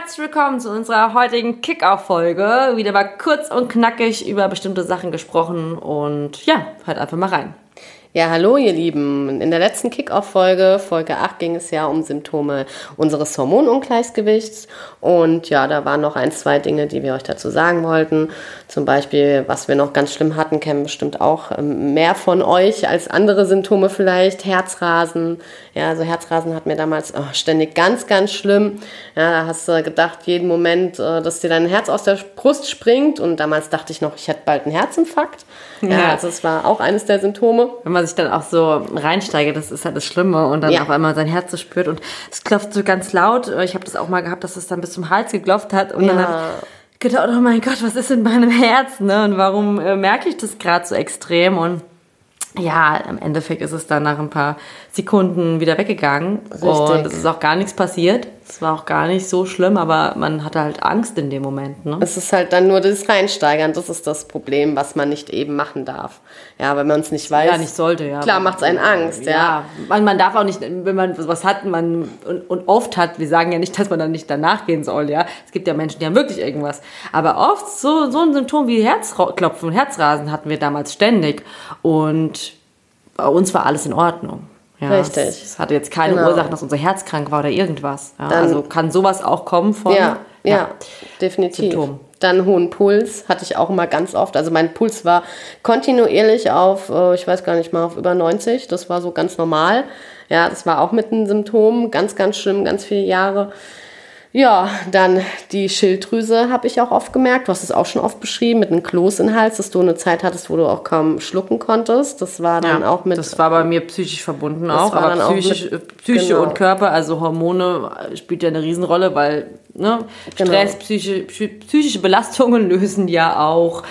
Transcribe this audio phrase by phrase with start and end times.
[0.00, 2.74] herzlich willkommen zu unserer heutigen Kick-Off-Folge.
[2.76, 7.52] Wieder mal kurz und knackig über bestimmte Sachen gesprochen und ja, halt einfach mal rein.
[8.18, 9.40] Ja, hallo ihr Lieben.
[9.40, 12.66] In der letzten Kick-Off-Folge, Folge 8, ging es ja um Symptome
[12.96, 14.66] unseres Hormonungleichgewichts.
[15.00, 18.30] Und ja, da waren noch ein, zwei Dinge, die wir euch dazu sagen wollten.
[18.66, 22.88] Zum Beispiel, was wir noch ganz schlimm hatten, kennen bestimmt auch ähm, mehr von euch
[22.88, 24.44] als andere Symptome vielleicht.
[24.44, 25.38] Herzrasen.
[25.74, 28.80] Ja, also Herzrasen hat mir damals oh, ständig ganz, ganz schlimm.
[29.14, 32.68] Ja, da hast du gedacht, jeden Moment, äh, dass dir dein Herz aus der Brust
[32.68, 33.20] springt.
[33.20, 35.46] Und damals dachte ich noch, ich hätte bald einen Herzinfarkt.
[35.82, 37.70] Ja, ja also es war auch eines der Symptome.
[37.84, 40.82] Wenn man sich dann auch so reinsteigert, das ist halt das Schlimme und dann ja.
[40.82, 42.00] auf einmal sein Herz so spürt und
[42.30, 43.48] es klopft so ganz laut.
[43.62, 46.04] Ich habe das auch mal gehabt, dass es dann bis zum Hals geklopft hat und
[46.04, 46.12] ja.
[46.12, 46.38] dann hat
[46.98, 49.24] gedacht, oh mein Gott, was ist in meinem Herz, ne?
[49.24, 51.82] Und warum äh, merke ich das gerade so extrem und
[52.58, 54.56] ja, im Endeffekt ist es dann nach ein paar
[54.90, 56.68] Sekunden wieder weggegangen Richtig.
[56.68, 58.26] und es ist auch gar nichts passiert.
[58.48, 61.84] Es war auch gar nicht so schlimm, aber man hatte halt Angst in dem Moment.
[61.84, 61.98] Ne?
[62.00, 65.54] Es ist halt dann nur das Reinsteigern, das ist das Problem, was man nicht eben
[65.54, 66.20] machen darf.
[66.58, 67.50] Ja, wenn man es nicht weiß.
[67.50, 68.20] Ja, nicht sollte, ja.
[68.20, 69.32] Klar macht es einen Angst, ja.
[69.32, 69.64] ja.
[69.88, 73.28] Man, man darf auch nicht, wenn man was hat man und, und oft hat, wir
[73.28, 75.26] sagen ja nicht, dass man dann nicht danach gehen soll, ja.
[75.44, 76.80] Es gibt ja Menschen, die haben wirklich irgendwas.
[77.12, 81.44] Aber oft so, so ein Symptom wie Herzklopfen, Herzrasen hatten wir damals ständig.
[81.82, 82.54] Und
[83.14, 84.48] bei uns war alles in Ordnung.
[84.80, 85.24] Ja, Richtig.
[85.24, 86.28] Es, es, hatte jetzt keine genau.
[86.28, 88.14] Ursache, dass unser Herz krank war oder irgendwas.
[88.18, 89.92] Ja, Dann, also kann sowas auch kommen von.
[89.92, 90.68] Ja, ja, ja
[91.20, 91.72] definitiv.
[91.72, 92.00] Symptom.
[92.20, 94.36] Dann hohen Puls hatte ich auch immer ganz oft.
[94.36, 95.22] Also mein Puls war
[95.62, 98.68] kontinuierlich auf, äh, ich weiß gar nicht mal, auf über 90.
[98.68, 99.84] Das war so ganz normal.
[100.28, 101.90] Ja, das war auch mit einem Symptom.
[101.90, 103.52] Ganz, ganz schlimm, ganz viele Jahre.
[104.32, 107.48] Ja, dann die Schilddrüse habe ich auch oft gemerkt.
[107.48, 109.94] Du hast es auch schon oft beschrieben mit einem Kloß in Hals, dass du eine
[109.94, 112.20] Zeit hattest, wo du auch kaum schlucken konntest.
[112.20, 113.16] Das war dann ja, auch mit.
[113.16, 116.42] Das war bei mir psychisch verbunden auch, aber psychisch, auch mit, Psyche genau.
[116.42, 120.00] und Körper, also Hormone spielt ja eine Riesenrolle, weil ne,
[120.36, 120.50] genau.
[120.50, 123.82] Stress, psychische, psychische Belastungen lösen ja auch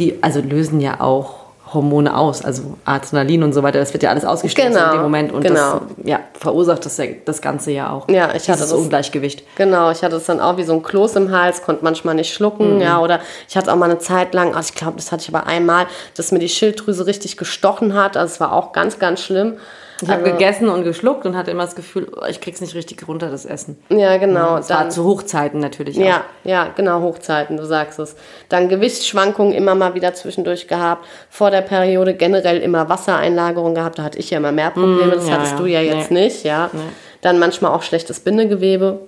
[0.00, 1.45] die, also lösen ja auch
[1.76, 3.78] Hormone aus, also Adrenalin und so weiter.
[3.78, 5.80] Das wird ja alles ausgestoßen genau, in dem Moment und genau.
[5.96, 8.08] das ja, verursacht das, das Ganze ja auch.
[8.08, 9.44] Ja, ich hatte das Ungleichgewicht.
[9.56, 12.34] Genau, ich hatte es dann auch wie so ein Kloß im Hals, konnte manchmal nicht
[12.34, 12.80] schlucken, mhm.
[12.80, 15.34] ja, oder ich hatte auch mal eine Zeit lang, also ich glaube, das hatte ich
[15.34, 19.22] aber einmal, dass mir die Schilddrüse richtig gestochen hat, also es war auch ganz, ganz
[19.22, 19.58] schlimm.
[20.02, 22.74] Ich habe also, gegessen und geschluckt und hatte immer das Gefühl, oh, ich krieg's nicht
[22.74, 23.78] richtig runter, das Essen.
[23.88, 24.56] Ja, genau.
[24.56, 26.04] Das dann, war zu Hochzeiten natürlich auch.
[26.04, 28.14] Ja, ja, genau, Hochzeiten, du sagst es.
[28.48, 31.06] Dann Gewichtsschwankungen immer mal wieder zwischendurch gehabt.
[31.30, 33.98] Vor der Periode generell immer Wassereinlagerung gehabt.
[33.98, 35.12] Da hatte ich ja immer mehr Probleme.
[35.12, 35.58] Das mm, ja, hattest ja.
[35.58, 36.24] du ja jetzt nee.
[36.24, 36.68] nicht, ja.
[36.72, 36.80] Nee.
[37.22, 39.00] Dann manchmal auch schlechtes Bindegewebe.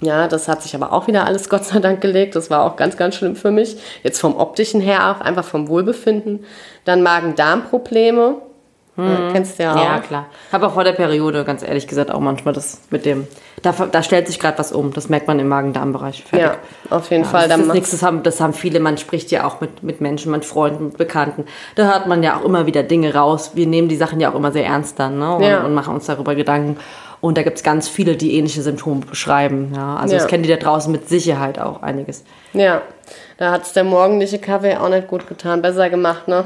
[0.00, 2.34] Ja, das hat sich aber auch wieder alles Gott sei Dank gelegt.
[2.34, 3.76] Das war auch ganz, ganz schlimm für mich.
[4.02, 6.44] Jetzt vom optischen her auch, einfach vom Wohlbefinden.
[6.84, 8.36] Dann Magen-Darm-Probleme.
[8.96, 9.32] Hm.
[9.32, 9.84] Kennst du ja auch.
[9.84, 10.26] Ja, klar.
[10.52, 13.26] Habe auch vor der Periode, ganz ehrlich gesagt, auch manchmal das mit dem.
[13.62, 14.92] Da, da stellt sich gerade was um.
[14.92, 16.24] Das merkt man im Magen-Darm-Bereich.
[16.32, 16.56] Ja,
[16.90, 17.48] auf jeden ja, Fall.
[17.48, 18.78] Das, ist nichts, das, haben, das haben viele.
[18.78, 21.44] Man spricht ja auch mit, mit Menschen, mit Freunden, mit Bekannten.
[21.74, 23.52] Da hört man ja auch immer wieder Dinge raus.
[23.54, 25.36] Wir nehmen die Sachen ja auch immer sehr ernst dann ne?
[25.36, 25.64] und, ja.
[25.64, 26.78] und machen uns darüber Gedanken.
[27.20, 29.72] Und da gibt es ganz viele, die ähnliche Symptome beschreiben.
[29.74, 29.96] Ja?
[29.96, 30.20] Also ja.
[30.20, 32.22] das kennen die da draußen mit Sicherheit auch einiges.
[32.52, 32.82] Ja,
[33.38, 35.62] da hat es der morgendliche Kaffee auch nicht gut getan.
[35.62, 36.44] Besser gemacht, ne?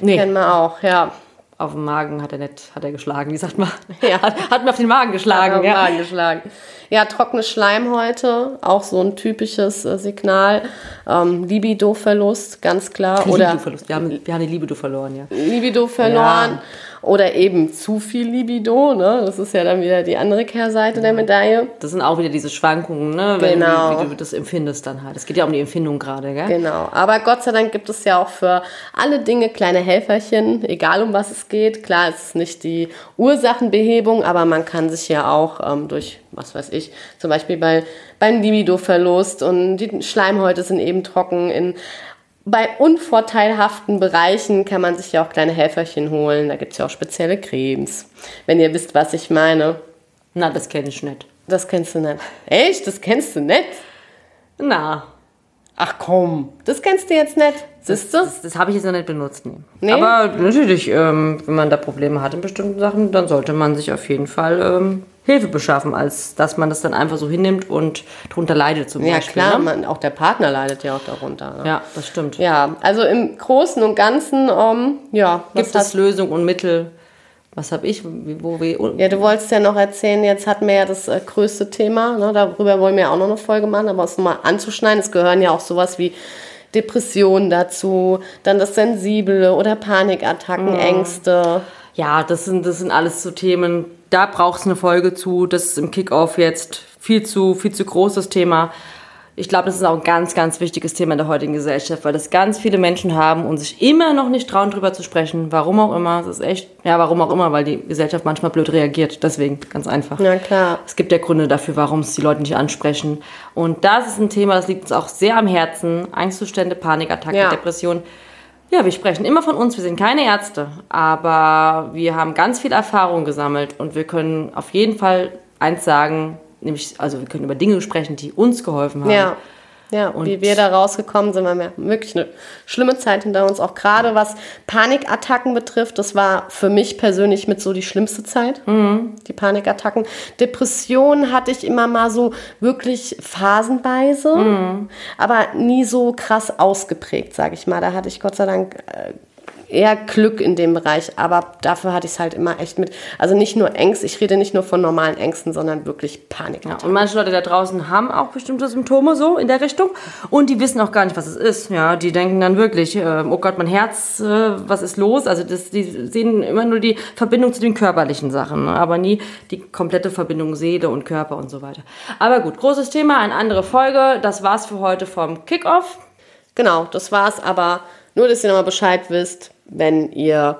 [0.00, 0.16] Nee.
[0.16, 1.10] Kennen wir auch, ja
[1.58, 3.70] auf den Magen hat er nicht, hat er geschlagen, wie sagt man?
[4.00, 5.56] Ja, hat, hat mir auf den Magen geschlagen.
[5.56, 5.74] Hat ja.
[5.74, 6.42] Magen geschlagen.
[6.88, 10.62] Ja, trockene Schleimhäute, auch so ein typisches äh, Signal.
[11.06, 13.26] Ähm, Libido-Verlust, ganz klar.
[13.26, 15.24] Libido-Verlust, wir haben, wir haben die Libido verloren, ja.
[15.30, 16.52] Libido verloren.
[16.52, 16.62] Ja.
[17.00, 19.22] Oder eben zu viel Libido, ne?
[19.24, 21.02] Das ist ja dann wieder die andere Kehrseite ja.
[21.02, 21.68] der Medaille.
[21.78, 23.36] Das sind auch wieder diese Schwankungen, ne?
[23.38, 23.94] Wenn genau.
[23.94, 25.16] Du, wie, du das empfindest dann halt.
[25.16, 26.48] Es geht ja um die Empfindung gerade, gell?
[26.48, 26.88] Genau.
[26.90, 28.62] Aber Gott sei Dank gibt es ja auch für
[28.96, 31.82] alle Dinge kleine Helferchen, egal um was es geht.
[31.82, 36.54] Klar, es ist nicht die Ursachenbehebung, aber man kann sich ja auch ähm, durch, was
[36.54, 37.84] weiß ich, zum Beispiel bei,
[38.18, 41.74] beim Libido-Verlust und die Schleimhäute sind eben trocken in
[42.50, 46.48] bei unvorteilhaften Bereichen kann man sich ja auch kleine Helferchen holen.
[46.48, 48.06] Da gibt es ja auch spezielle Cremes.
[48.46, 49.80] Wenn ihr wisst, was ich meine.
[50.32, 51.26] Na, das kenne ich nicht.
[51.46, 52.16] Das kennst du nicht.
[52.46, 52.86] Echt?
[52.86, 53.68] Das kennst du nicht?
[54.56, 55.08] Na.
[55.76, 57.54] Ach komm, das kennst du jetzt nicht.
[57.88, 58.18] Siehst du?
[58.18, 59.46] Das, das, das habe ich jetzt noch nicht benutzt.
[59.46, 59.52] Nee.
[59.80, 59.92] nee?
[59.92, 63.92] Aber natürlich, ähm, wenn man da Probleme hat in bestimmten Sachen, dann sollte man sich
[63.92, 68.04] auf jeden Fall ähm, Hilfe beschaffen, als dass man das dann einfach so hinnimmt und
[68.28, 69.42] darunter leidet zum ja, Beispiel.
[69.42, 69.64] Ja klar, ne?
[69.64, 71.54] man, auch der Partner leidet ja auch darunter.
[71.58, 71.62] Ne?
[71.66, 72.38] Ja, das stimmt.
[72.38, 75.44] Ja, also im Großen und Ganzen, ähm, ja.
[75.54, 76.90] Gibt es Lösungen und Mittel,
[77.54, 78.04] was habe ich?
[78.04, 81.70] Wo wir ja, du wolltest ja noch erzählen, jetzt hatten wir ja das äh, größte
[81.70, 82.32] Thema, ne?
[82.32, 85.42] darüber wollen wir ja auch noch eine Folge machen, aber es nochmal anzuschneiden, es gehören
[85.42, 86.14] ja auch sowas wie
[86.74, 90.78] Depressionen dazu, dann das Sensible oder Panikattacken, mhm.
[90.78, 91.62] Ängste.
[91.94, 95.46] Ja, das sind, das sind alles so Themen, da braucht es eine Folge zu.
[95.46, 98.72] Das ist im Kickoff jetzt viel zu, viel zu großes Thema.
[99.38, 102.12] Ich glaube, das ist auch ein ganz, ganz wichtiges Thema in der heutigen Gesellschaft, weil
[102.12, 105.52] das ganz viele Menschen haben und sich immer noch nicht trauen, drüber zu sprechen.
[105.52, 106.22] Warum auch immer.
[106.22, 109.22] Das ist echt, ja, warum auch immer, weil die Gesellschaft manchmal blöd reagiert.
[109.22, 110.18] Deswegen, ganz einfach.
[110.18, 110.80] Ja, klar.
[110.84, 113.22] Es gibt ja Gründe dafür, warum es die Leute nicht ansprechen.
[113.54, 116.08] Und das ist ein Thema, das liegt uns auch sehr am Herzen.
[116.12, 117.50] Angstzustände, Panikattacken, ja.
[117.50, 118.02] Depressionen.
[118.70, 119.76] Ja, wir sprechen immer von uns.
[119.76, 124.70] Wir sind keine Ärzte, aber wir haben ganz viel Erfahrung gesammelt und wir können auf
[124.70, 129.10] jeden Fall eins sagen, nämlich, also wir können über Dinge sprechen, die uns geholfen haben.
[129.10, 129.36] Ja.
[129.90, 132.28] Ja, und wie wir da rausgekommen sind, wir haben wirklich eine
[132.66, 134.34] schlimme Zeit hinter uns, auch gerade was
[134.66, 135.98] Panikattacken betrifft.
[135.98, 139.14] Das war für mich persönlich mit so die schlimmste Zeit, mhm.
[139.26, 140.04] die Panikattacken.
[140.40, 144.90] Depressionen hatte ich immer mal so wirklich phasenweise, mhm.
[145.16, 147.80] aber nie so krass ausgeprägt, sage ich mal.
[147.80, 149.14] Da hatte ich Gott sei Dank äh,
[149.68, 152.90] eher Glück in dem Bereich, aber dafür hatte ich es halt immer echt mit.
[153.18, 156.64] Also nicht nur Ängste, ich rede nicht nur von normalen Ängsten, sondern wirklich Panik.
[156.64, 159.90] Ja, und manche Leute da draußen haben auch bestimmte Symptome so in der Richtung
[160.30, 161.70] und die wissen auch gar nicht, was es ist.
[161.70, 165.26] Ja, die denken dann wirklich, äh, oh Gott, mein Herz, äh, was ist los?
[165.26, 168.72] Also das, die sehen immer nur die Verbindung zu den körperlichen Sachen, ne?
[168.72, 169.20] aber nie
[169.50, 171.82] die komplette Verbindung Seele und Körper und so weiter.
[172.18, 174.18] Aber gut, großes Thema, eine andere Folge.
[174.22, 175.98] Das war's für heute vom Kickoff.
[176.54, 177.80] Genau, das war's, aber
[178.14, 180.58] nur, dass ihr nochmal Bescheid wisst, wenn ihr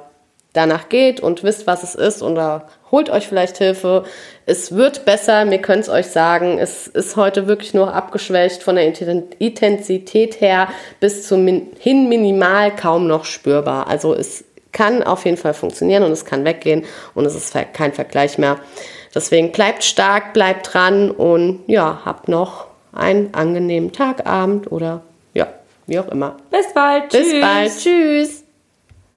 [0.53, 4.05] danach geht und wisst, was es ist oder holt euch vielleicht Hilfe.
[4.47, 6.59] Es wird besser, wir können es euch sagen.
[6.59, 8.87] Es ist heute wirklich nur abgeschwächt von der
[9.39, 10.69] Intensität her
[11.01, 13.89] bis zum Min hin minimal kaum noch spürbar.
[13.89, 16.85] Also es kann auf jeden Fall funktionieren und es kann weggehen
[17.15, 18.59] und es ist kein Vergleich mehr.
[19.15, 25.03] Deswegen bleibt stark, bleibt dran und ja, habt noch einen angenehmen Tag, Abend oder
[25.35, 25.49] ja,
[25.87, 26.37] wie auch immer.
[26.51, 27.11] Bis bald.
[27.11, 27.41] Bis Tschüss.
[27.41, 27.79] bald.
[27.79, 28.48] Tschüss.